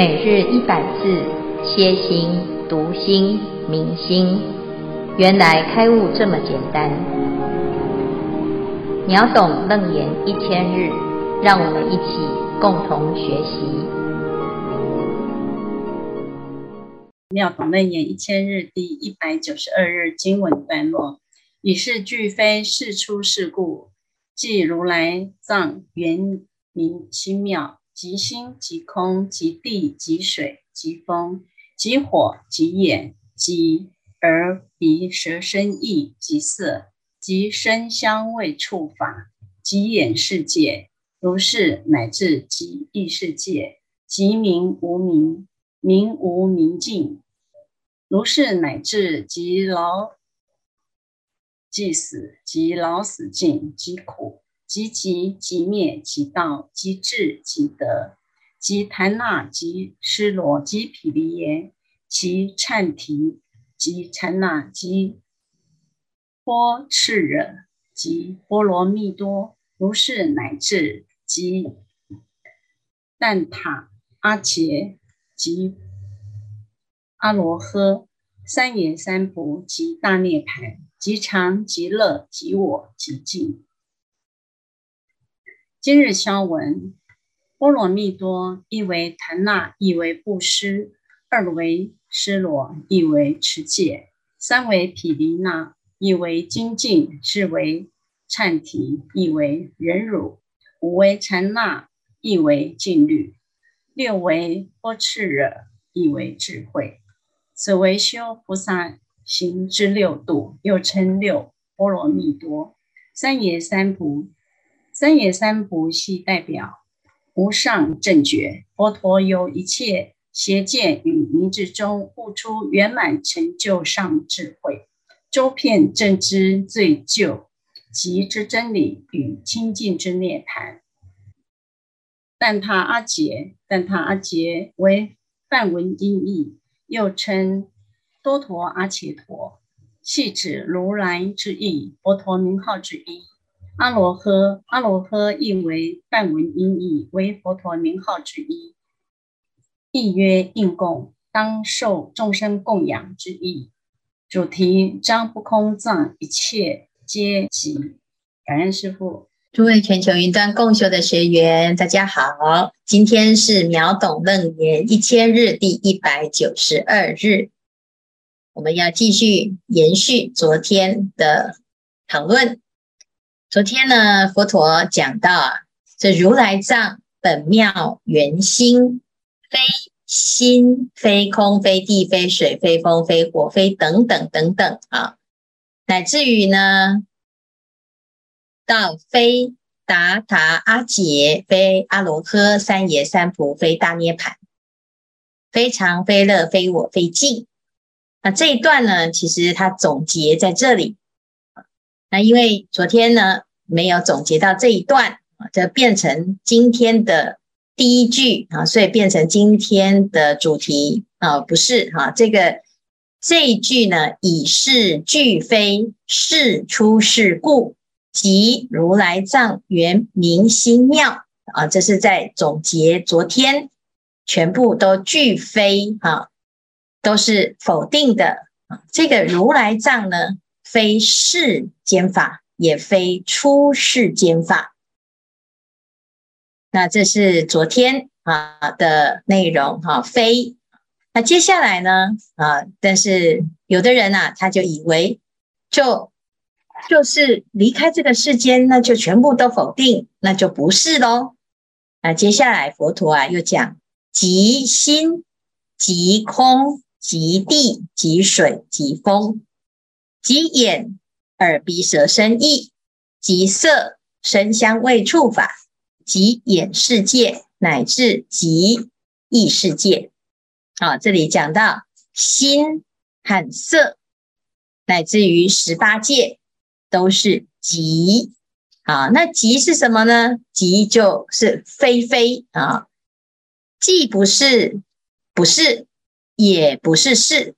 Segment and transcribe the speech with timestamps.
[0.00, 1.22] 每日一百字，
[1.62, 2.30] 歇心、
[2.70, 4.40] 读心、明心，
[5.18, 6.90] 原来开悟这么简单。
[9.06, 10.88] 秒懂楞严一千日，
[11.42, 12.16] 让我们一起
[12.62, 13.60] 共同学习。
[17.28, 21.20] 秒懂楞严一千日第一百九十二日经文段落：
[21.60, 23.90] 以是俱非世出世故，
[24.34, 26.40] 即如来藏圆
[26.72, 27.79] 明心妙。
[28.00, 31.44] 即心即空，即地即水即风，
[31.76, 33.90] 即火即眼，即
[34.22, 36.86] 耳鼻舌身意即色，
[37.20, 39.30] 即声香味触法，
[39.62, 40.88] 即眼世界，
[41.20, 45.46] 如是乃至即意世界，即名无名，
[45.80, 47.20] 名无明尽，
[48.08, 50.12] 如是乃至即老
[51.70, 54.39] 即死，即老死尽，即苦。
[54.70, 58.16] 即即即灭即道即智即得，
[58.56, 61.74] 即檀那即尸罗即毗梨耶，
[62.06, 63.40] 即阐提
[63.76, 65.18] 即禅那即
[66.44, 67.56] 波赤惹
[67.92, 71.66] 即波罗蜜多，如是乃至即
[73.18, 73.90] 但他
[74.20, 75.00] 阿伽
[75.34, 75.74] 即
[77.16, 78.06] 阿罗呵
[78.46, 83.64] 三耶三菩即大涅槃，即常即乐即我即净。
[85.82, 86.92] 今日消文，
[87.56, 90.90] 波罗蜜多，一为檀那，一为布施；
[91.30, 97.88] 二为尸罗，一为持戒；三为毗梨那，一为精进；四为
[98.28, 100.40] 阐提，一为忍辱；
[100.80, 101.88] 五为禅那，
[102.20, 103.32] 一为静虑；
[103.94, 105.50] 六为波赤惹，
[105.94, 107.00] 一为智慧。
[107.54, 112.76] 此为修菩萨行之六度，又称六波罗蜜多。
[113.14, 114.28] 三耶三菩。
[115.00, 116.80] 三也三菩系代表
[117.32, 124.90] 无上正觉，佛陀由一切邪见与迷执中悟出圆满成就上智慧，
[125.30, 127.48] 周遍正知最究
[127.90, 130.80] 极之真理与清净之涅槃。
[132.38, 135.16] 但他阿杰，但他阿杰为
[135.48, 137.70] 梵文音译，又称
[138.22, 139.62] 多陀阿伽陀，
[140.02, 143.29] 系指如来之意，佛陀名号之一。
[143.80, 148.74] 阿罗呵，阿罗呵亦为梵文音译，为佛陀名号之一。
[149.90, 153.70] 译曰应供，当受众生供养之意。
[154.28, 157.94] 主题张不空藏，一切皆寂。
[158.44, 167.48] 感恩师父，诸位全球云端共修的学员，大家好，今天是秒懂楞严一千日第一百九十二日，
[168.52, 171.54] 我们要继续延续昨天的
[172.06, 172.60] 讨论。
[173.50, 175.52] 昨天呢，佛陀讲到啊，
[175.98, 179.00] 这如来藏本妙圆心，
[179.50, 179.58] 非
[180.06, 185.16] 心非空非地非水非风非火非等等等等啊，
[185.86, 187.02] 乃至于呢，
[188.64, 189.52] 到非
[189.84, 194.34] 达达阿杰，非阿罗诃，三耶三菩非大涅槃，
[195.50, 197.48] 非常非乐非我非净。
[198.22, 200.98] 那这一段呢，其实它总结在这里。
[202.10, 207.38] 那因为昨天呢，没有总结到这一段啊，就变成今天的
[207.76, 212.60] 第一句啊，所以变成今天的主题啊，不是哈，这个
[213.20, 217.76] 这一句呢，以是俱非是出是故，
[218.12, 221.24] 即如来藏圆明心妙。
[221.52, 223.70] 啊，这是在总结昨天
[224.24, 226.28] 全部都俱非啊，
[227.02, 228.36] 都是否定的。
[228.68, 230.36] 啊，这个如来藏呢，
[230.72, 234.76] 非世间法，也非出世间法。
[236.70, 240.54] 那这是昨天啊的内容哈，非。
[241.12, 245.18] 那接下来呢啊，但是有的人啊，他就以为
[245.68, 246.12] 就
[246.88, 251.34] 就是离开这个世间，那就全部都否定，那就不是喽。
[252.00, 253.76] 那接下来佛陀啊又讲，
[254.12, 255.24] 即心
[255.76, 259.40] 即空即地即水即风。
[260.22, 260.98] 即眼、
[261.38, 262.72] 耳、鼻、舌、身、意，
[263.20, 265.50] 即色、声、香、味、触、法，
[266.04, 268.90] 即眼世界，乃至即
[269.28, 270.10] 意世界。
[270.78, 271.82] 好，这里讲到
[272.12, 272.84] 心
[273.22, 273.96] 和色，
[274.86, 276.38] 乃至于十八界，
[276.90, 278.32] 都是即。
[278.82, 280.38] 啊，那即是什么呢？
[280.52, 282.88] 即就是非非啊，
[283.78, 284.80] 既不是，
[285.32, 285.86] 不是，
[286.34, 287.54] 也不是是。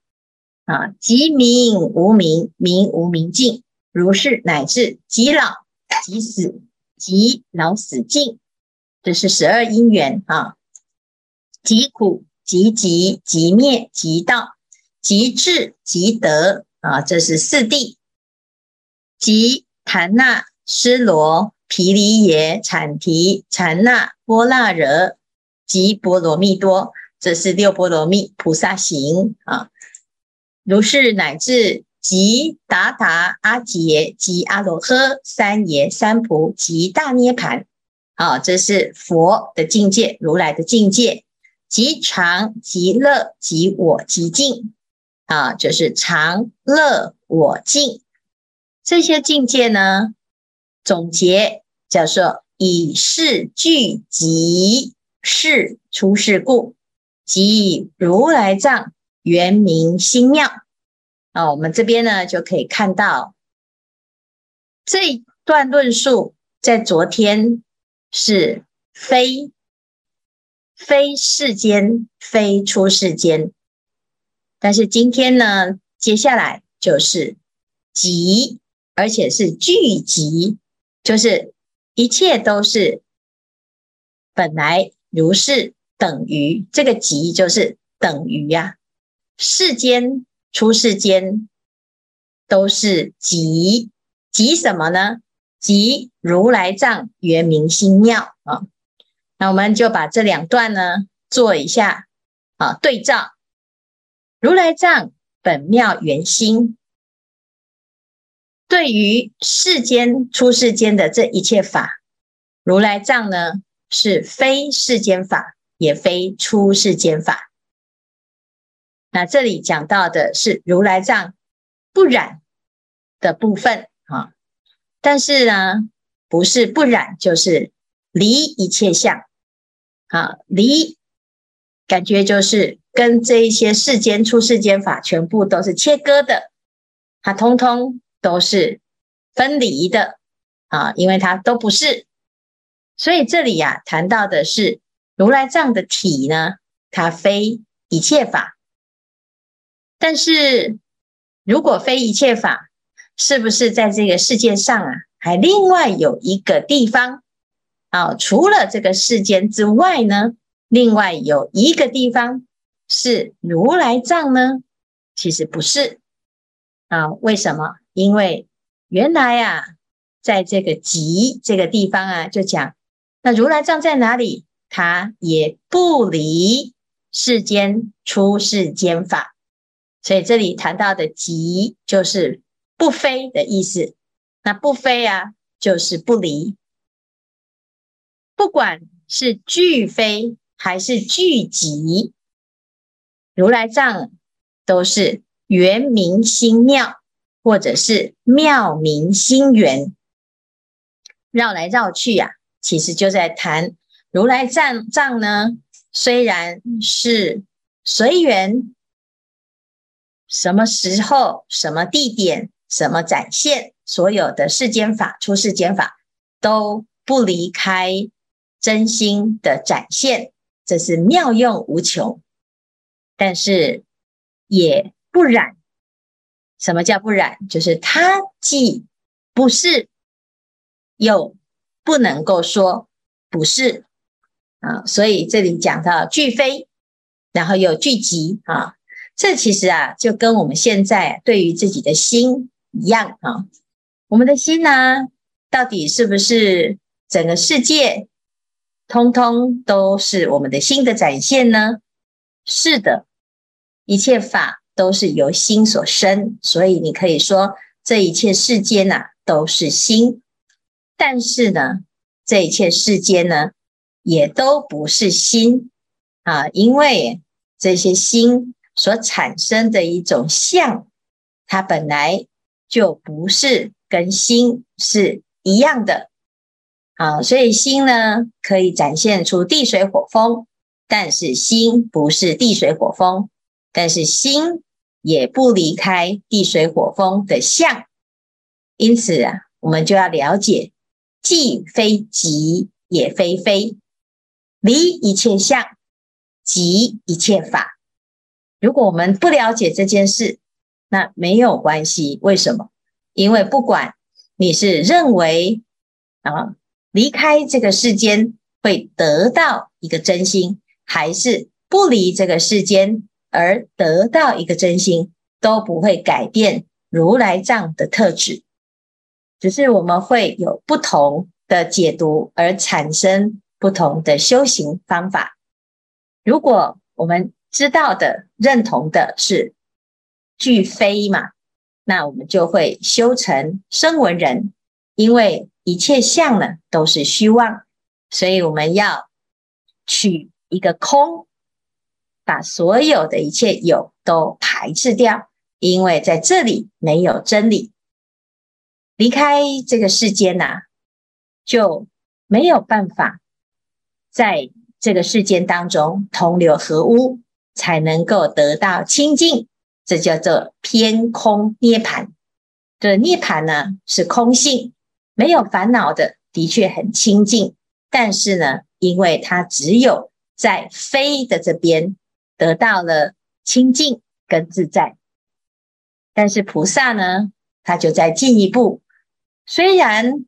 [0.64, 5.42] 啊，即明无明，明无明尽，如是乃至即老
[6.04, 6.60] 即死，
[6.96, 8.38] 即老死尽，
[9.02, 10.54] 这是十二因缘啊。
[11.62, 14.56] 即苦即寂即灭即道
[15.00, 17.96] 即智即得啊，这是四谛。
[19.18, 25.16] 即檀那尸罗毗梨耶产提禅那波那惹
[25.66, 29.70] 即波罗蜜多，这是六波罗蜜菩萨行啊。
[30.64, 37.64] 如是乃至即达达阿杰即阿罗呵三耶三菩即大涅槃。
[38.14, 41.24] 啊，这是佛的境界，如来的境界，
[41.68, 44.74] 即常即乐即我即净
[45.26, 48.02] 啊，就是常乐我净
[48.84, 50.14] 这些境界呢，
[50.84, 54.92] 总结叫做以是具即
[55.22, 56.76] 是出世故，
[57.24, 58.92] 即如来藏
[59.22, 60.48] 圆明心妙
[61.32, 61.50] 啊。
[61.50, 63.34] 我们这边呢就可以看到
[64.84, 67.62] 这一段论述，在昨天。
[68.14, 69.50] 是非
[70.76, 73.50] 非世间，非出世间。
[74.58, 77.38] 但是今天呢，接下来就是
[77.94, 78.58] 集，
[78.94, 80.58] 而且是聚集，
[81.02, 81.54] 就是
[81.94, 83.00] 一切都是
[84.34, 88.76] 本来如是，等于这个集就是等于呀、
[89.38, 91.48] 世间出世间
[92.46, 93.90] 都是即，
[94.30, 95.18] 即什么呢？
[95.58, 98.62] 即如来藏圆明心妙啊，
[99.38, 102.08] 那我们就把这两段呢做一下
[102.56, 103.30] 啊对照。
[104.40, 106.76] 如来藏本妙圆心，
[108.66, 112.00] 对于世间出世间的这一切法，
[112.64, 117.51] 如来藏呢是非世间法，也非出世间法。
[119.12, 121.34] 那这里讲到的是如来藏
[121.92, 122.40] 不染
[123.20, 124.32] 的部分啊。
[125.02, 125.88] 但是呢，
[126.28, 127.72] 不是不染，就是
[128.10, 129.24] 离一切相，
[130.08, 130.96] 啊，离
[131.86, 136.50] 感觉就是跟这一些世间出世间法全部都是切割的，
[137.20, 138.80] 它通通都是
[139.34, 140.18] 分离的，
[140.68, 142.06] 啊，因为它都不是，
[142.96, 144.80] 所以这里呀、啊、谈到的是
[145.16, 146.54] 如来藏的体呢，
[146.90, 148.56] 它非一切法，
[150.02, 150.78] 但是
[151.44, 152.68] 如果非一切法。
[153.18, 157.22] 是不是在这个世界上啊，还另外有一个地方
[157.90, 158.14] 啊？
[158.14, 160.32] 除了这个世间之外呢，
[160.68, 162.46] 另外有一个地方
[162.88, 164.62] 是如来藏呢？
[165.14, 166.00] 其实不是
[166.88, 167.12] 啊。
[167.20, 167.76] 为什么？
[167.92, 168.48] 因为
[168.88, 169.66] 原来啊，
[170.22, 172.74] 在这个极这个地方啊，就讲
[173.22, 174.46] 那如来藏在哪里？
[174.70, 176.72] 它也不离
[177.12, 179.31] 世间出世间法，
[180.02, 182.42] 所以这里谈到的即就是。
[182.74, 183.94] 不非的意思，
[184.42, 186.56] 那不非啊，就是不离。
[188.34, 192.12] 不管是具非还是具即，
[193.36, 194.10] 如来藏
[194.66, 197.00] 都是圆明心妙，
[197.44, 199.94] 或者是妙明心圆。
[201.30, 203.76] 绕来绕去呀、啊，其实就在谈
[204.10, 205.50] 如来藏藏呢，
[205.92, 207.44] 虽然是
[207.84, 208.74] 随缘，
[210.32, 212.50] 什么时候、什么地点。
[212.72, 215.98] 什么展现所有的世间法、出世间法
[216.40, 218.08] 都不离开
[218.62, 220.32] 真心的展现，
[220.64, 222.22] 这是妙用无穷。
[223.14, 223.84] 但是
[224.46, 225.58] 也不染。
[226.58, 227.36] 什么叫不染？
[227.50, 228.86] 就是它既
[229.34, 229.90] 不是，
[230.96, 231.36] 又
[231.84, 232.88] 不能够说
[233.28, 233.84] 不是
[234.60, 234.86] 啊。
[234.86, 236.68] 所以这里讲到俱非，
[237.34, 238.76] 然后又具即啊。
[239.16, 242.48] 这其实啊，就跟我们现在对于自己的心。
[242.74, 243.44] 一样啊，
[244.08, 245.08] 我们的心呢，
[245.50, 248.08] 到底是不是整个世界
[248.88, 251.80] 通通都是我们的心的展现呢？
[252.46, 253.04] 是的，
[253.84, 260.22] 一切法都是由心所生，所以你可以说这一切世间呐都是心。
[260.96, 261.80] 但是呢，
[262.24, 263.50] 这一切世间呢
[264.02, 265.70] 也都不是心
[266.22, 267.20] 啊，因为
[267.58, 270.88] 这些心所产生的一种相，
[271.46, 272.26] 它本来。
[272.72, 276.08] 就不是跟心是一样的
[276.94, 280.46] 啊，所以心呢可以展现出地水火风，
[280.88, 283.28] 但是心不是地水火风，
[283.72, 284.62] 但是心
[285.02, 287.84] 也不离开地水火风的相，
[288.78, 290.72] 因此啊，我们就要了解，
[291.20, 293.76] 既非即也非非，
[294.60, 295.62] 离一切相，
[296.42, 297.78] 即一切法。
[298.62, 300.38] 如果我们不了解这件事，
[300.88, 302.70] 那没有关系，为什么？
[303.12, 303.94] 因为不管
[304.36, 305.62] 你是认为
[306.22, 306.54] 啊
[306.92, 318.44] 离开这个世间会得到一个真心，还是不离这个世间而得到一个真心，都不会改变如来藏的特质，
[319.40, 325.36] 只是我们会有不同的解读而产生不同的修行方法。
[326.22, 329.54] 如果我们知道的、认同的是
[330.38, 331.30] 俱非嘛，
[331.84, 334.52] 那我们就会修成声闻人，
[334.96, 337.64] 因为一切相呢都是虚妄，
[338.10, 339.08] 所以我们要
[339.86, 341.28] 取一个空，
[342.24, 347.70] 把所有的一切有都排斥掉，因为在这里没有真理。
[348.96, 350.62] 离开这个世间呐、
[351.44, 351.86] 就
[352.26, 353.20] 没有办法
[354.10, 357.20] 在这个世间当中同流合污，
[357.54, 359.48] 才能够得到清净。
[359.84, 362.08] 这叫做偏空涅槃。
[362.78, 364.72] 这涅槃呢是空性，
[365.14, 367.54] 没有烦恼的，的确很清净。
[367.90, 371.96] 但是呢，因为它只有在非的这边
[372.36, 374.96] 得到了清净跟自在。
[376.14, 377.32] 但是菩萨呢，
[377.62, 378.82] 他就在进一步，
[379.46, 380.26] 虽然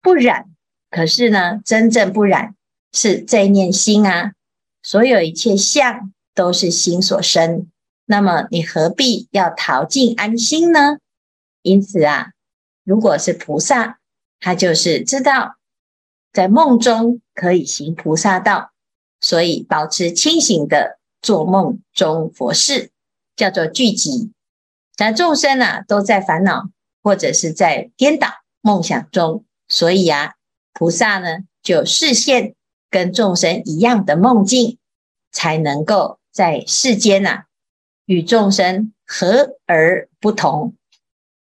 [0.00, 0.50] 不染，
[0.90, 2.54] 可是呢，真正不染
[2.92, 4.33] 是这念心啊，
[4.84, 7.70] 所有一切相都是心所生。
[8.04, 10.98] 那么你何必要逃尽安心呢？
[11.62, 12.32] 因此啊，
[12.84, 13.98] 如果是菩萨，
[14.38, 15.56] 他就是知道
[16.30, 18.72] 在梦中可以行菩萨道，
[19.22, 22.90] 所以保持清醒的做梦中佛事，
[23.34, 24.32] 叫做聚集。
[24.96, 26.68] 但众生啊，都在烦恼
[27.02, 28.28] 或者是在颠倒
[28.60, 30.34] 梦想中，所以啊，
[30.74, 32.54] 菩萨呢就示现
[32.94, 34.78] 跟众生一样的梦境，
[35.32, 37.46] 才能够在世间呐、
[38.06, 40.76] 与众生和而不同，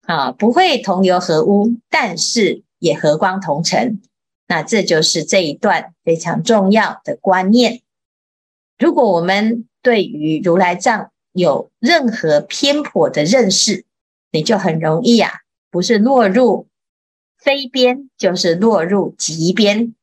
[0.06, 4.00] 啊，不会同流合污，但是也和光同尘。
[4.48, 7.82] 那这就是这一段非常重要的观念。
[8.78, 13.84] 如果我们对于如来藏有任何偏颇的认识，
[14.30, 15.40] 你就很容易啊，
[15.70, 16.66] 不是落入
[17.36, 19.94] 非边，就是落入极边。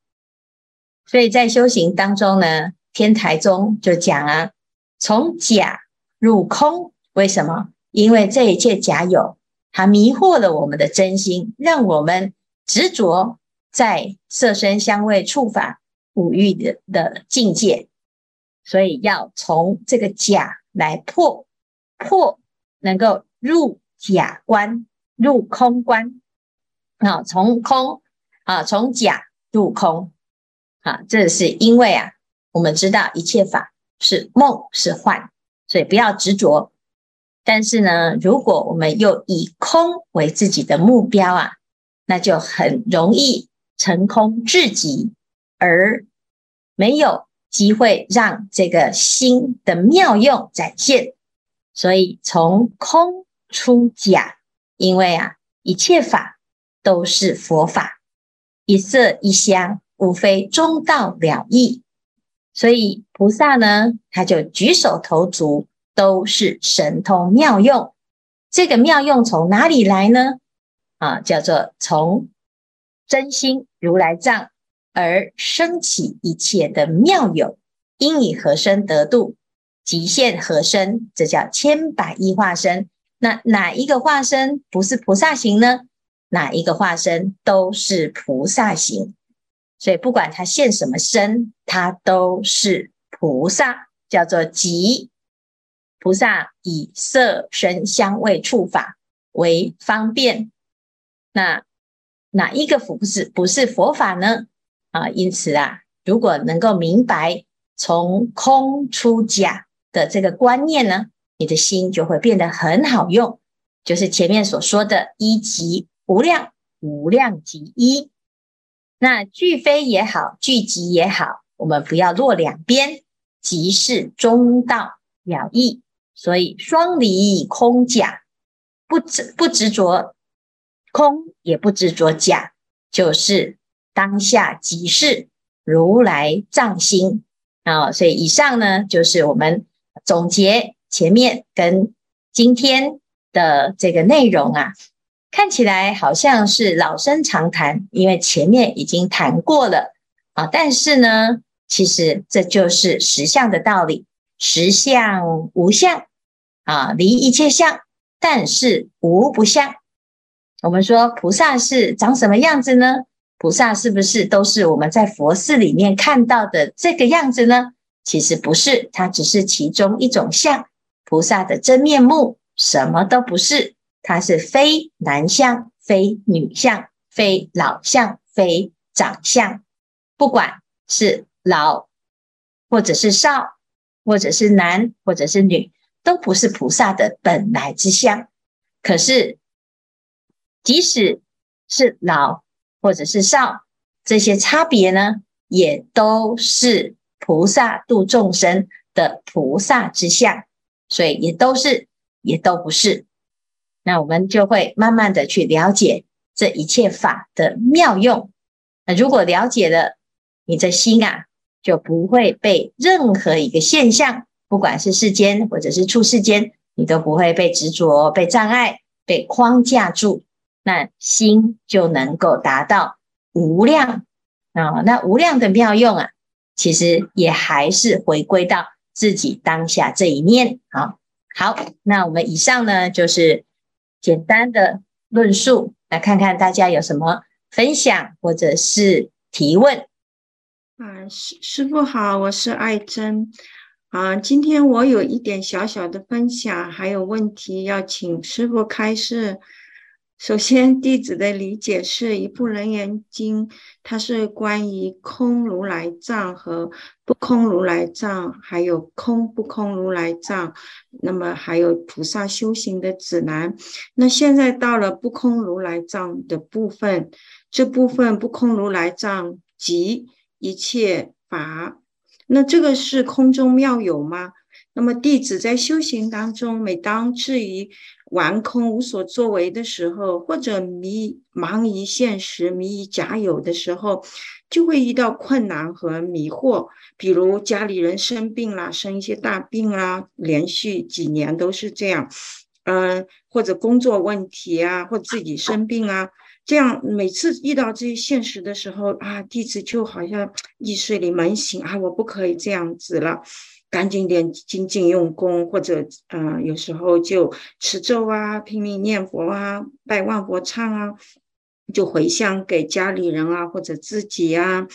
[1.09, 4.51] 所以在修行当中呢，天台宗就讲啊，
[4.99, 5.81] 从假。
[6.19, 7.69] 入空，为什么？
[7.89, 9.37] 因为这一切假有，
[9.71, 12.33] 它迷惑了我们的真心，让我们
[12.67, 13.39] 执着
[13.71, 15.81] 在色身香味触法
[16.13, 17.87] 五欲的的境界。
[18.63, 21.47] 所以要从这个假来破，
[21.97, 22.39] 破
[22.81, 24.85] 能够入假观，
[25.15, 26.21] 入空观。
[26.97, 28.03] 啊，从空
[28.43, 30.11] 啊，从假入空
[31.07, 32.11] 这是因为啊，
[32.51, 35.29] 我们知道一切法是梦是幻。
[35.67, 36.71] 所以不要执着，
[37.43, 41.51] 但是呢，如果我们又以空为自己的目标啊，
[42.07, 45.13] 那就很容易成空至极，
[45.59, 46.05] 而
[46.73, 51.13] 没有机会让这个心的妙用展现。
[51.71, 54.37] 所以从空出假，
[54.77, 56.39] 因为啊，一切法
[56.81, 57.99] 都是佛法，
[58.65, 61.83] 一色一香，无非中道了义。
[62.53, 67.93] 所以菩萨呢，他就举手投足都是神通妙用。
[68.49, 70.39] 这个妙用从哪里来呢？
[70.97, 72.29] 啊，叫做从
[73.07, 74.49] 真心如来藏
[74.93, 77.57] 而生起一切的妙有，
[77.99, 79.35] 应以何身得度，
[79.85, 82.89] 即现何身，这叫千百亿化身。
[83.19, 85.81] 那哪一个化身不是菩萨行呢？
[86.29, 89.13] 哪一个化身都是菩萨行。
[89.79, 95.09] 所以不管他现什么身，他都是菩萨，叫做即
[95.99, 98.97] 菩萨以色声香味触法
[99.31, 100.51] 为方便。
[101.31, 101.63] 那
[102.31, 104.47] 哪一个不是不是佛法呢？
[104.91, 107.45] 啊，因此啊，如果能够明白
[107.77, 111.05] 从空出假的这个观念呢，
[111.37, 113.39] 你的心就会变得很好用。
[113.85, 118.11] 就是前面所说的一即无量，无量即一。
[119.01, 123.01] 那俱非也好，聚集也好，我们不要落两边，
[123.41, 125.81] 即是中道了义。
[126.13, 128.23] 所以双离空假，
[128.89, 130.13] 不执不执着
[130.91, 132.51] 空，也不执着假，
[132.91, 133.57] 就是
[133.93, 135.29] 当下即是
[135.63, 137.23] 如来藏心
[137.63, 137.93] 啊。
[137.93, 139.65] 所以以上呢，就是我们
[140.03, 141.93] 总结前面跟
[142.33, 142.99] 今天
[143.31, 144.73] 的这个内容啊。
[145.31, 149.93] 看起来好像是老生常谈，因为前面已经谈过了
[150.33, 150.47] 啊。
[150.51, 154.05] 但是呢，其实这就是实相的道理，
[154.37, 156.05] 实相无相
[156.63, 157.79] 啊，离一切相，
[158.19, 159.75] 但是无不相。
[160.63, 162.95] 我们说菩萨是长什么样子呢？
[163.37, 167.71] 菩萨是不是都是我们在佛寺里面看到的这个样子呢？
[168.03, 170.65] 其实不是，它只是其中一种相。
[171.05, 179.63] 菩萨的真面目什么都不是，它是非男相、非女相、非老相、非长相，
[180.17, 181.87] 不管是老
[182.69, 183.57] 或者是少，
[184.03, 185.71] 或者是男或者是女，
[186.03, 188.27] 都不是菩萨的本来之相。
[188.81, 189.37] 可是，
[190.63, 191.21] 即使
[191.67, 192.43] 是老
[192.81, 193.65] 或者是少，
[194.03, 200.45] 这些差别呢，也都是菩萨度众生的菩萨之相。
[200.87, 201.87] 所以也都是，
[202.21, 203.05] 也都不是。
[203.89, 206.03] 那我们就会慢慢的去了解
[206.35, 208.29] 这一切法的妙用。
[208.85, 209.97] 那如果了解了，
[210.45, 211.25] 你的心啊，
[211.63, 220.23] 就不会被任何一个现象，不管是世间或者是出世间，你都不会被执着、被障碍、被框架住。
[220.61, 222.97] 那心就能够达到
[223.33, 224.05] 无量
[224.53, 224.83] 啊。
[224.85, 226.09] 那无量的妙用啊，
[226.55, 228.67] 其实也还是回归到。
[228.91, 230.99] 自己当下这一念，好
[231.33, 233.45] 好，那我们以上呢，就是
[234.01, 239.85] 简单的论述，来看看大家有什么分享或者是提问。
[240.77, 243.31] 啊，师师傅好，我是爱珍
[243.89, 249.39] 啊，今天我有一点小小的分享，还有问题要请师傅开示。
[250.19, 253.47] 首先，弟子的理解是一部《楞严经》，
[253.83, 256.69] 它是关于空如来藏和
[257.05, 260.53] 不空如来藏，还有空不空如来藏，
[261.01, 263.55] 那么还有菩萨修行的指南。
[263.95, 267.09] 那现在到了不空如来藏的部分，
[267.49, 270.07] 这部分不空如来藏即
[270.37, 271.79] 一切法。
[272.27, 274.33] 那这个是空中妙有吗？
[274.79, 277.69] 那么弟子在修行当中，每当至于
[278.11, 284.05] 顽空无所作为的时候，或者迷茫于现实、迷于假有的时候，
[284.49, 286.69] 就会遇到困难和迷惑。
[286.95, 292.09] 比如家里人生病啦，生一些大病啦，连续几年都是这样。
[292.63, 296.07] 嗯，或者工作问题啊，或自己生病啊，
[296.45, 303.21] 这样每次遇到这些现实的时候啊，弟子就好像意识里门醒啊，我不可以这样子了。
[303.69, 310.93] 赶紧点精进用功，或者嗯、呃，有时候就持咒啊，拼命念佛啊，拜万佛忏啊，
[311.71, 314.67] 就回向给家里人啊，或者自己啊，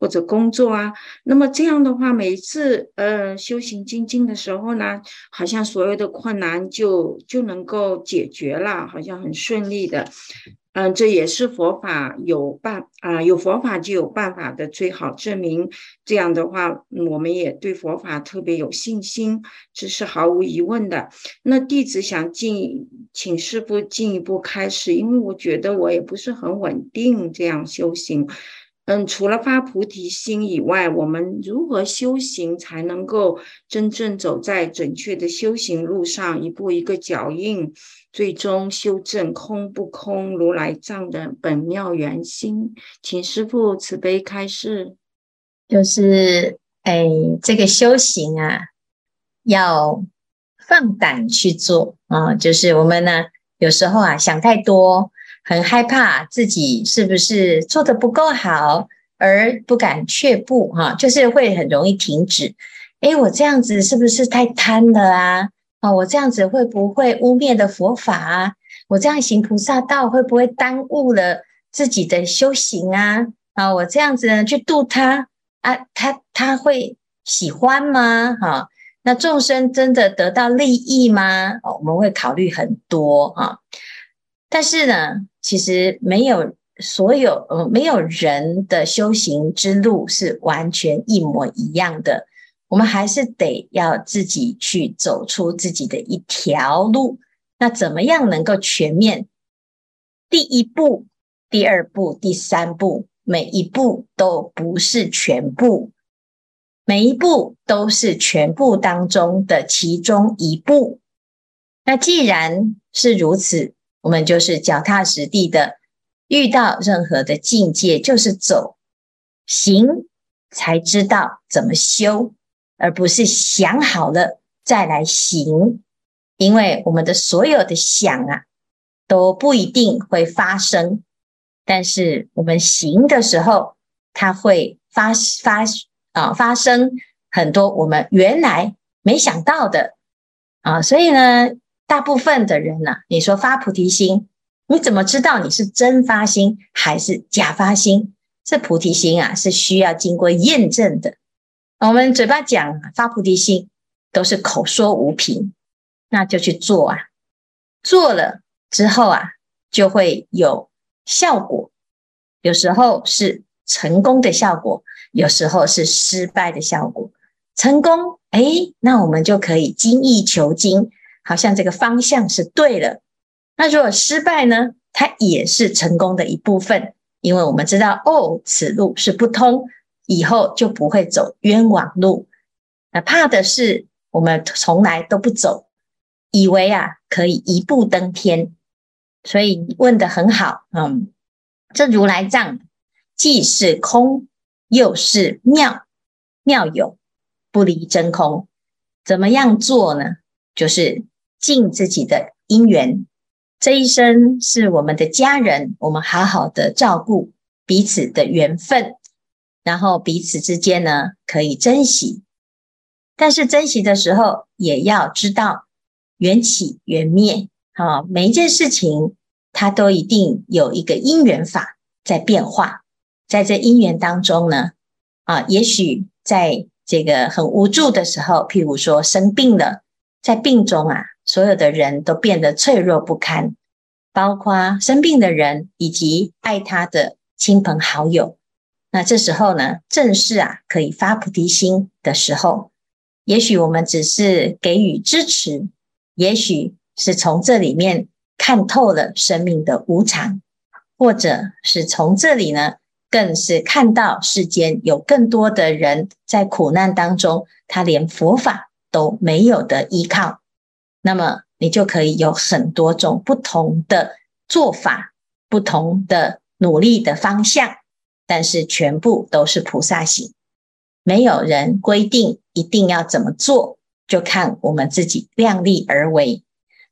[0.00, 0.92] 或者工作啊。
[1.22, 10.10] 那么这样的话，每一次呃修行精进的时候呢，好像所有的困难就就能够解决了，好像很顺利的。
[10.72, 15.68] 嗯，这也是佛法有办啊，有佛法就有办法的最好证明。
[16.04, 19.42] 这样的话，我们也对佛法特别有信心，
[19.74, 21.08] 这是毫无疑问的。
[21.42, 28.28] 那弟子想进，请师傅进一步开始，因为我觉得我也不是很稳定这样修行。
[28.90, 37.72] 嗯，除了发菩提心以外，我们如何修行才能够真正走在准确的修行路上，一步一个脚印？
[38.12, 44.96] 最终修正空不空如来藏的本妙圆心，请师父慈悲开示。
[45.68, 47.06] 就是哎，
[47.40, 48.58] 这个修行啊，
[49.44, 50.02] 要
[50.66, 52.34] 放胆去做啊。
[52.34, 53.26] 就是我们呢，
[53.58, 55.12] 有时候啊想太多，
[55.44, 62.54] 很害怕自己是不是做得不够好，而不敢却步哈，就是会很容易停止。
[63.00, 65.48] 哎，我这样子是不是太贪了啊？
[65.80, 68.52] 啊，我这样子会不会污蔑的佛法啊？
[68.88, 73.26] 我这样行菩萨道会不会耽误了自己的修行啊？
[73.54, 75.28] 啊，我这样子呢去度他
[75.62, 78.36] 啊，他他会喜欢吗？
[78.40, 78.68] 哈，
[79.02, 81.52] 那众生真的得到利益吗？
[81.62, 83.58] 哦我们会考虑很多啊。
[84.50, 92.26] 但是呢，其实没有所有，嗯，没有人的修行之路是完全一模一样的。
[92.68, 97.18] 我们还是得要自己去走出自己的一条路。
[97.58, 99.28] 那怎么样能够全面？
[100.28, 101.06] 第一步、
[101.48, 105.90] 第二步、第三步，每一步都不是全部，
[106.84, 111.00] 每一步都是全部当中的其中一步。
[111.84, 115.76] 那既然是如此，我们就是脚踏实地的，
[116.28, 118.76] 遇到任何的境界，就是走
[119.46, 119.86] 行，
[120.50, 122.34] 才知道怎么修。
[122.82, 125.82] 而不是想好了再来行，
[126.38, 128.44] 因为我们的所有的想啊
[129.06, 131.02] 都不一定会发生，
[131.66, 133.76] 但是我们行的时候，
[134.14, 135.62] 它会发发
[136.12, 136.92] 啊发生
[137.30, 139.92] 很多我们原来没想到的
[140.62, 141.50] 啊，所以呢，
[141.90, 144.28] 大部分的人呢，你说发菩提心，
[144.68, 148.14] 你怎么知道你是真发心还是假发心？
[148.44, 151.16] 这菩提心啊，是需要经过验证的。
[151.80, 153.68] 我们嘴巴讲发菩提心，
[154.12, 155.52] 都是口说无凭，
[156.10, 156.96] 那就去做啊。
[157.82, 159.30] 做了之后啊，
[159.72, 160.70] 就会有
[161.04, 161.72] 效果。
[162.42, 167.10] 有时候是成功的效果，有时候是失败的效果。
[167.56, 168.40] 成功，哎，
[168.78, 170.88] 那我们就可以精益求精，
[171.22, 173.00] 好像这个方向是对了。
[173.56, 174.72] 那如果失败呢？
[174.92, 179.68] 它也是成功的一部分，因为我们知道，哦，此路是不通，
[180.06, 182.26] 以后就不会走冤枉路。
[182.90, 185.68] 那怕的是我们从来都不走，
[186.32, 188.56] 以为啊可以一步登天。
[189.22, 191.12] 所以问得很好，嗯。
[191.72, 192.58] 这如来藏
[193.16, 194.26] 既是空，
[194.66, 195.84] 又是妙，
[196.42, 196.98] 妙有
[197.52, 198.48] 不离真空。
[199.04, 200.16] 怎么样做呢？
[200.56, 201.04] 就是
[201.40, 203.06] 尽自己的因缘。
[203.58, 207.32] 这一生是我们的家人，我们好好的照顾
[207.66, 208.94] 彼此的缘分，
[209.64, 212.22] 然后彼此之间呢可以珍惜。
[213.16, 215.66] 但是珍惜的时候，也要知道
[216.18, 217.48] 缘起缘灭。
[217.72, 219.16] 啊，每一件事情。
[219.52, 222.84] 它都一定有一个因缘法在变化，
[223.26, 224.70] 在这因缘当中呢，
[225.24, 229.82] 啊，也许在这个很无助的时候，譬如说生病了，
[230.22, 233.54] 在病中啊，所有的人都变得脆弱不堪，
[234.12, 238.36] 包括生病的人以及爱他的亲朋好友。
[238.92, 242.70] 那这时候呢，正是啊可以发菩提心的时候。
[243.24, 245.68] 也许我们只是给予支持，
[246.14, 248.08] 也许是从这里面。
[248.42, 250.40] 看透了生命的无常，
[250.96, 252.76] 或者是从这里呢，
[253.10, 260.39] 更是看到世间有更多的人在苦难当中，他连佛法都没有的依靠，
[261.02, 264.16] 那么你就可以有很多种不同的
[264.48, 265.12] 做法，
[265.48, 267.76] 不同的努力的方向，
[268.26, 270.32] 但是全部都是菩萨行，
[271.02, 276.42] 没有人规定一定要怎么做，就看我们自己量力而为。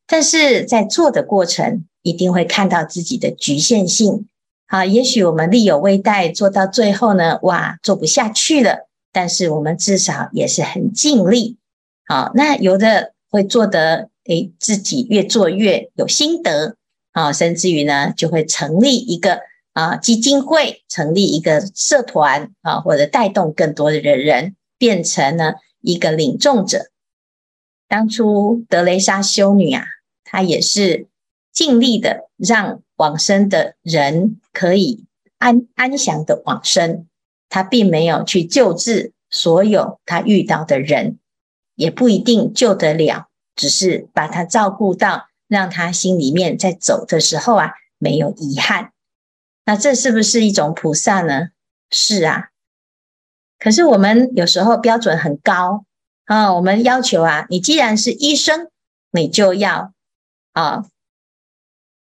[0.07, 4.27] 但是在做的过程，一定会看到自己的局限性。
[4.66, 8.88] 好，也许我们力有未逮，做到最后呢，哇，做不下去了。
[9.12, 11.59] 但是我们至少也是很尽力。
[12.07, 16.77] 好，那有的会做得，诶，自己越做越有心得。
[17.12, 19.41] 啊，甚至于呢，就会成立一个
[19.73, 26.91] 啊基金会，成立一个社团啊，或者带动更多的人，变成了一个领众者。
[27.88, 29.85] 当初德雷莎修女啊。
[30.31, 31.07] 她也是
[31.55, 35.07] 尽力的，让往生的人可以
[35.38, 37.07] 安安详的往生。
[37.49, 41.19] 她并没有去救治所有她遇到的人，
[41.79, 48.91] 也不一定救得了，只是把他照顾到，让他心里面在走的时候啊，没有遗憾。
[49.64, 51.51] 那这是不是一种菩萨呢？
[51.91, 52.49] 是啊。
[53.61, 55.85] 可是我们有时候标准很高
[56.25, 58.69] 啊，我们要求啊，你既然是医生，
[59.12, 59.93] 你就要。
[60.53, 60.87] 啊，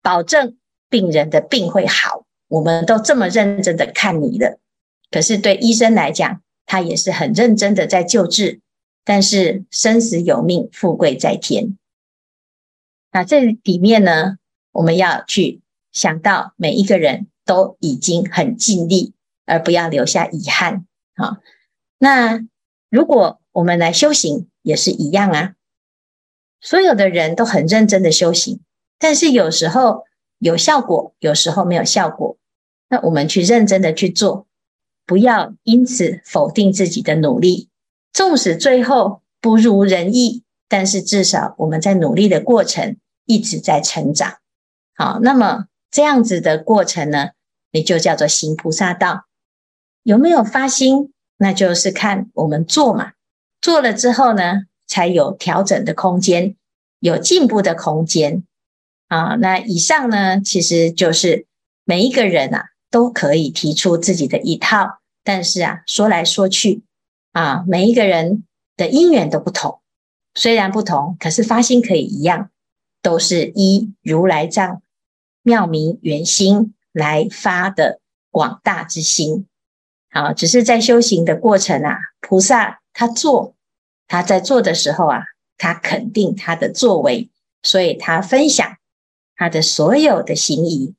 [0.01, 0.57] 保证
[0.89, 4.59] 病人的病会好，我们都这么认真的看你的。
[5.11, 8.61] 可是对医生来讲，他也是很认真的在救治。
[9.05, 11.77] 但是生死有命，富贵在天。
[13.11, 14.39] 那这里面呢，
[14.73, 15.61] 我们要去
[15.93, 19.13] 想到每一个人都已经很尽力，
[19.45, 20.85] 而不要留下遗憾。
[21.15, 21.37] 好，
[21.97, 22.45] 那
[22.89, 25.53] 如果我们来修行，也是一样啊。
[26.59, 28.59] 所有的人都很认真的修行，
[28.97, 30.03] 但是有时候
[30.39, 32.37] 有效果，有时候没有效果。
[32.89, 34.47] 那我们去认真的去做，
[35.05, 37.69] 不要因此否定自己的努力。
[38.15, 44.37] 纵使最后不如人意，但是至少我们在努力的过程一直在成长。
[44.95, 47.31] 好，那么这样子的过程呢，
[47.73, 49.25] 你就叫做行菩萨道。
[50.03, 51.11] 有没有发心？
[51.35, 53.11] 那就是看我们做嘛。
[53.59, 56.55] 做了之后呢，才有调整的空间，
[57.01, 58.45] 有进步的空间
[59.09, 59.35] 啊。
[59.35, 61.45] 那以上呢，其实就是
[61.83, 64.99] 每一个人啊，都可以提出自己的一套。
[65.21, 66.83] 但是啊，说来说去
[67.35, 68.45] 啊，每一个人
[68.77, 69.81] 的因缘都不同，
[70.35, 72.49] 虽然不同，可是发心可以一样，
[73.01, 74.81] 都是依如来藏
[75.43, 77.99] 妙明圆心来发的
[78.31, 79.47] 广大之心。
[80.09, 83.53] 好，只是在修行的过程啊，菩萨他做。
[84.07, 85.23] 他在做的时候啊，
[85.57, 87.29] 他肯定他的作为，
[87.63, 88.77] 所以他分享
[89.35, 90.95] 他的所有的行仪。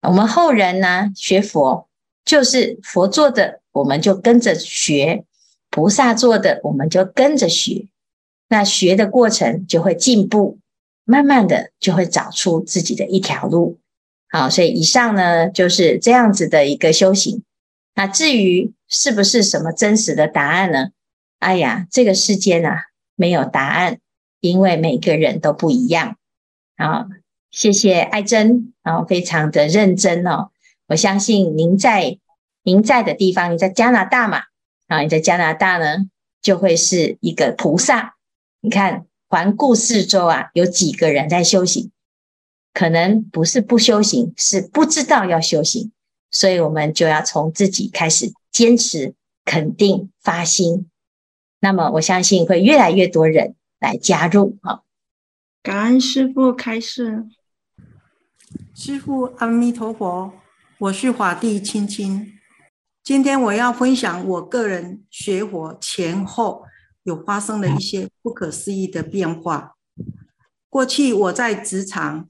[0.00, 1.86] 我们后人呢，学佛
[2.24, 5.25] 就是佛做的，我们就跟着学；
[5.76, 7.86] 菩萨做的，我们就跟着学。
[8.48, 10.58] 那学的过程就会进步，
[11.04, 13.78] 慢慢的就会找出自己的一条路。
[14.30, 17.42] 好，所以以上呢就是这样子的一个修行。
[17.94, 20.92] 那至于是不是什么真实的答案呢？
[21.40, 22.84] 哎呀，这个世间啊，
[23.14, 23.98] 没有答案，
[24.40, 26.16] 因为每个人都不一样。
[26.76, 27.06] 啊，
[27.50, 30.48] 谢谢爱珍，啊，非常的认真哦。
[30.86, 32.16] 我相信您在
[32.62, 34.44] 您在的地方，你在加拿大嘛？
[34.86, 36.08] 啊，你在加拿大呢，
[36.40, 38.16] 就会是一个菩萨。
[38.60, 41.90] 你看，环顾四周啊，有几个人在修行？
[42.72, 45.92] 可能不是不修行，是不知道要修行。
[46.30, 50.90] 所以我们就要从自己开始坚持、肯定、发心。
[51.60, 54.58] 那么我相信会越来越多人来加入。
[54.62, 54.82] 啊，
[55.62, 57.26] 感恩师父开示。
[58.74, 60.32] 师父阿弥陀佛，
[60.78, 62.35] 我是法地青青。
[63.06, 66.64] 今天我要分享我个人学佛前后
[67.04, 69.76] 有发生的一些不可思议的变化。
[70.68, 72.28] 过去我在职场，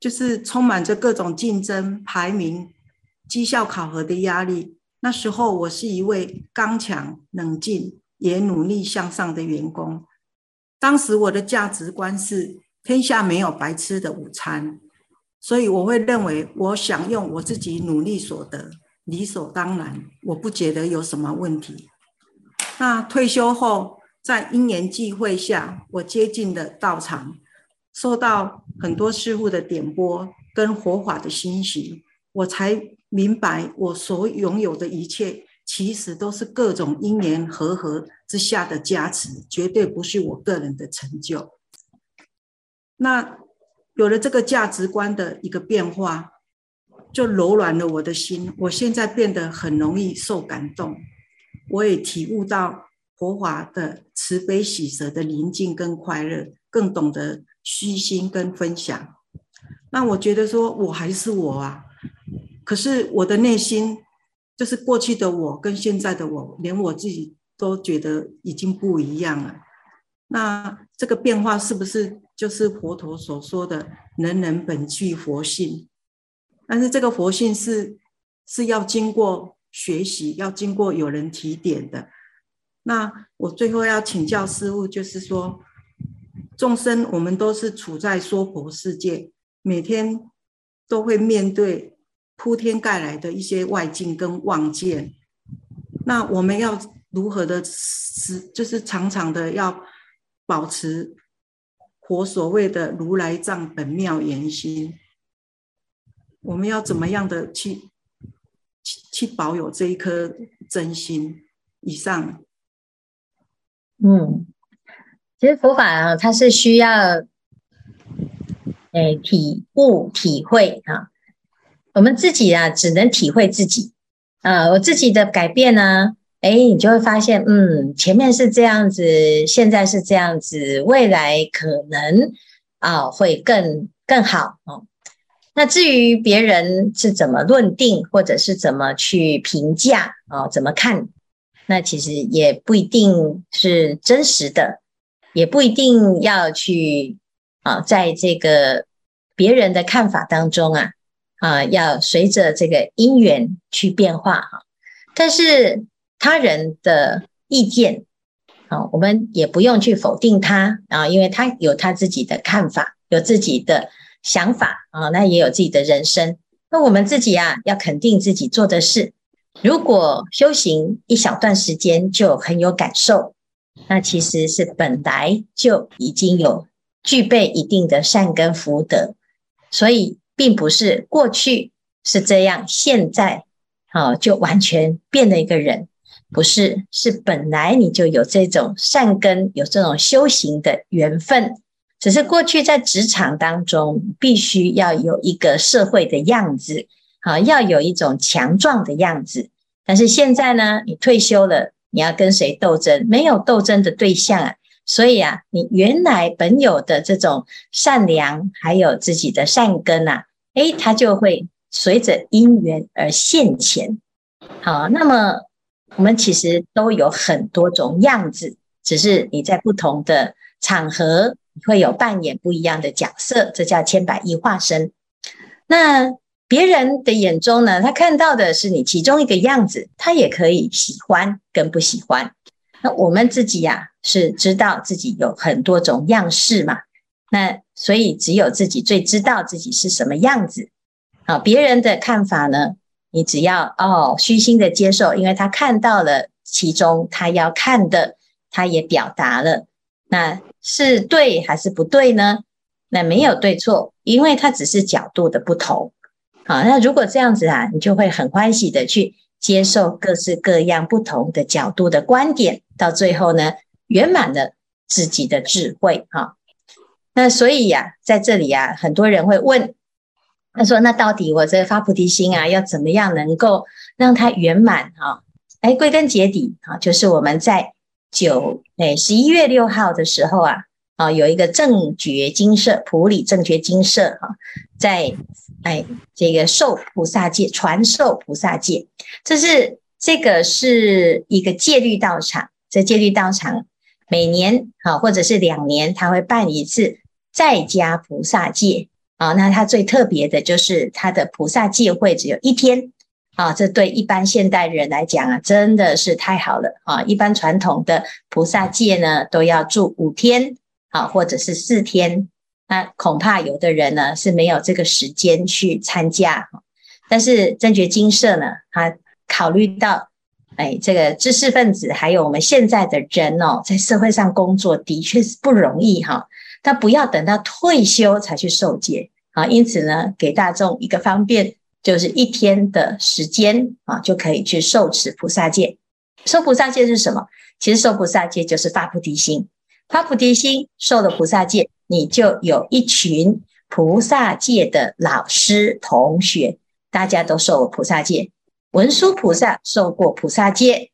[0.00, 2.74] 就是充满着各种竞争、排名。
[3.28, 10.04] 绩效考核的压力，那时候我是一位刚强、冷静也努力向上的员工。
[10.80, 14.80] 当时我的价值观是天下没有白吃的午餐，
[15.38, 18.72] 所以我会认为我想用我自己努力所得，
[19.08, 21.88] 理所当然，我不觉得有什么问题。
[22.78, 27.36] 那退休后，在因缘际会下，我接近了道场，
[27.92, 32.96] 受到很多师父的点拨跟佛法的熏习，我才。
[33.10, 41.54] 明白，我所拥有的一切，其实都是各种因缘和合之下的加持，绝对不是我个人的成就。
[42.98, 43.38] 那
[43.94, 46.32] 有了这个价值观的一个变化，
[47.18, 48.54] 就柔软了我的心。
[48.58, 50.96] 我现在变得很容易受感动，
[51.68, 52.84] 我也体悟到
[53.16, 59.16] 佛法的慈悲喜舍的宁静跟快乐，更懂得虚心跟分享。
[59.90, 61.86] 那我觉得说，我还是我啊。
[62.62, 63.98] 可是我的内心，
[64.56, 69.56] 就是过去的我跟现在的我，连我自己都觉得已经不一样了。
[70.28, 75.87] 那这个变化是不是就是佛陀所说的“人人本具佛性”？
[76.68, 77.98] 但是这个佛性是
[78.46, 82.08] 是要经过学习，要经过有人提点的。
[82.84, 85.60] 那我最后要请教师父，就是说，
[86.56, 90.30] 众生我们都是处在娑婆世界，每天
[90.86, 91.96] 都会面对。
[92.40, 95.12] 铺天盖来的一些外境跟妄见，
[96.06, 96.78] 那我们要
[97.10, 99.82] 如何的是，就是常常的要
[100.46, 101.16] 保持
[102.00, 104.94] 佛所谓的如来藏本妙圆心，
[106.42, 107.74] 我们要怎么样的去
[108.82, 110.34] 去去保有这一颗
[110.68, 111.44] 真心？
[111.80, 112.42] 以上，
[114.02, 114.46] 嗯，
[115.38, 117.24] 其实佛法啊，它是需要
[118.90, 121.10] 诶体悟体会啊。
[121.94, 123.92] 我们自己啊，只能体会自己
[124.42, 124.70] 啊。
[124.70, 132.32] 我自己的改变呢，哎，你就会发现，嗯，前面是这样子，现在是这样子，未来可能
[132.80, 134.84] 啊会更更好哦。
[135.58, 141.08] 那至于别人是怎么论定，或者是怎么去评价啊，怎么看，
[141.66, 144.78] 那其实也不一定是真实的，
[145.32, 147.16] 也不一定要去
[147.64, 148.84] 啊，在这个
[149.34, 150.90] 别人的看法当中啊。
[151.40, 154.62] 啊，要随着这个因缘去变化哈，
[155.14, 155.86] 但是
[156.20, 158.04] 他人的意见
[158.68, 163.88] 啊，我们也不用去否定他啊，因为他有他自己的看法，有自己的
[164.22, 166.36] 想法啊，那也有自己的人生。
[166.70, 169.12] 那我们自己啊，要肯定自己做的事。
[169.62, 173.34] 如果修行一小段时间就很有感受，
[173.88, 176.66] 那其实是本来就已经有
[177.02, 179.14] 具备一定的善根福德，
[179.70, 180.18] 所以。
[180.38, 181.72] 并不是过去
[182.04, 183.42] 是这样，现在
[183.88, 185.88] 啊就完全变了一个人，
[186.30, 191.60] 不是，是本来你就有这种善根，有这种修行的缘分，
[191.98, 196.86] 只是过去在职场当中必须要有一个社会的样子，
[197.20, 199.50] 啊，要有一种强壮的样子，
[199.84, 203.04] 但是现在呢，你退休了，你要跟谁斗争？
[203.08, 204.54] 没有斗争的对象啊。
[204.86, 213.98] 所以啊，你原来本有的这种善良，还有自己的善根啊，诶，它就会随着因缘而现前。
[214.62, 215.42] 好，那么
[215.96, 224.92] 我们其实都有很多种样子，只是你在不同的场合会有扮演不一样的角色，这叫千百亿化身。
[225.66, 226.12] 那
[226.46, 232.32] 别人的眼中呢，他看到的是你其中一个样子，他也可以喜欢跟不喜欢。
[232.80, 236.78] 那我们自己呀、啊，是知道自己有很多种样式嘛，
[237.30, 240.70] 那所以只有自己最知道自己是什么样子。
[241.26, 242.76] 啊，别人的看法呢，
[243.10, 248.16] 你只要哦虚心的接受，因为他看到了其中他要看的，
[248.50, 249.66] 他也表达了，
[250.08, 252.40] 那是对还是不对呢？
[252.88, 255.92] 那没有对错，因为它只是角度的不同。
[256.46, 263.52] 好，那如果这样子啊，你就会很欢喜的去接受各式各样不同的角度的观点，到最后呢，
[263.86, 264.52] 圆满了
[264.86, 266.06] 自己的智慧。
[266.10, 266.36] 哈，
[267.14, 269.74] 那所以呀、啊，在这里、啊，很多人会问，
[270.54, 273.66] 他说：“那到底我这发菩提心啊，要怎么样能够
[273.98, 275.22] 让它圆满？”哈，
[275.60, 277.74] 哎，归根结底啊，就是我们在
[278.10, 280.64] 九哎十一月六号的时候啊。
[280.98, 284.30] 啊，有一个正觉精舍，普里正觉精舍哈，
[284.76, 285.14] 在
[285.62, 288.88] 哎这个受菩萨戒，传授菩萨戒，
[289.22, 293.64] 这是这个是一个戒律道场，这戒律道场
[294.10, 296.98] 每年啊或者是两年，他会办一次
[297.32, 302.92] 在家菩萨戒啊，那它最特别的就是它的菩萨戒会只有一天
[303.38, 310.56] 啊，这对一般现代人来讲啊，真的是太好了啊，一般传统的菩萨戒呢都要住五天。
[310.90, 312.30] 啊，或者是四天，
[312.66, 316.48] 那恐怕有的人呢是没有这个时间去参加。
[317.10, 318.96] 但是正觉精舍呢，他
[319.26, 320.08] 考虑到，
[320.56, 326.26] 哎，这个知识分子还有我们现在的人哦，在社会上工作的确是不容易哈。
[326.62, 331.54] 他不要等到退休才去受戒啊，因此呢，给大众一个方便，
[331.88, 335.78] 就是一天的时间啊，就可以去受持菩萨戒。
[336.26, 337.28] 受菩萨戒是什么？
[337.58, 339.48] 其实受菩萨戒就是发菩提心。
[339.88, 346.58] 发菩提心，受了菩萨戒，你就有一群菩萨戒的老师同学，
[346.90, 348.30] 大家都受了菩萨戒。
[348.72, 350.90] 文殊菩萨受过菩萨戒，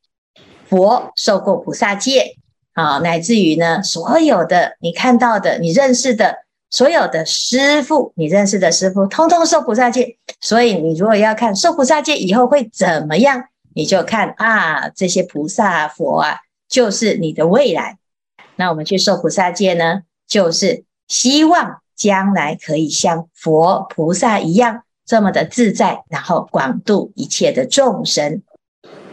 [0.69, 2.37] 佛受过菩萨戒，
[2.75, 10.19] 啊，乃至于呢，所有的你看到的、你认识的所有的师傅，你认识的师傅，通通受菩萨戒。
[10.41, 17.99] 所以，你如果要看受菩萨戒以后会怎么样，你就看啊，这些菩萨佛啊，就是你的未来。
[18.57, 28.43] 那我们去受菩萨戒呢，就是希望将来可以像佛菩萨一样这么的自在，然后广度一切的众生。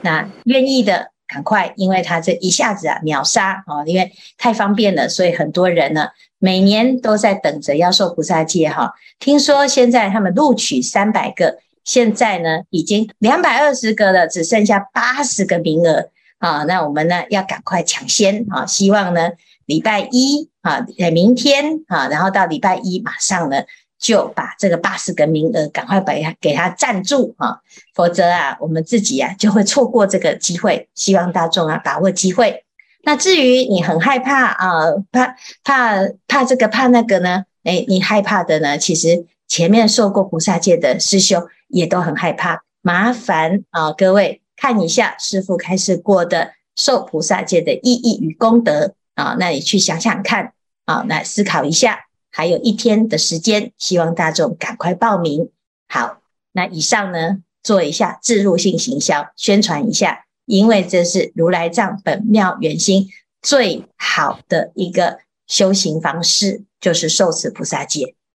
[0.02, 8.92] 那愿意的赶快，因为他这一下子啊秒杀啊，因为太方便了，所以很多人呢每年都在等着要受菩萨戒哈。
[9.20, 16.10] 听说现在他们录取三百个，现在呢已经两百二十个了，只剩下八十个名额。
[16.40, 18.66] 啊，那我们呢要赶快抢先啊！
[18.66, 19.30] 希望呢
[19.68, 23.62] 礼拜一啊，明天啊，然后到礼拜一马上呢
[24.02, 27.60] 就把这个八十个名额赶快把它给他占住啊，
[27.94, 30.90] 否则啊我们自己啊就会错过这个机会。
[30.96, 32.66] 希望大众啊把握机会。
[33.04, 37.44] 那至于你很害怕啊，怕怕怕这个怕那个呢？
[37.64, 42.64] 诶，你害怕的呢，其实前面受过菩萨戒的师兄也都很害怕。
[42.82, 44.42] 麻烦啊，各位。
[44.58, 50.54] 看一下师父开示过的受菩萨戒的意义与功德啊，那你去想想看
[50.86, 51.98] 啊，来思考一下。
[52.32, 55.52] 还有一天的时间，希望大众赶快报名。
[55.88, 56.22] 好，
[56.54, 63.10] 那以上呢，做一下置入性行销宣传一下，因为这是如来藏本妙圆心
[63.42, 68.16] 最好的一个修行方式，就是受持菩萨戒。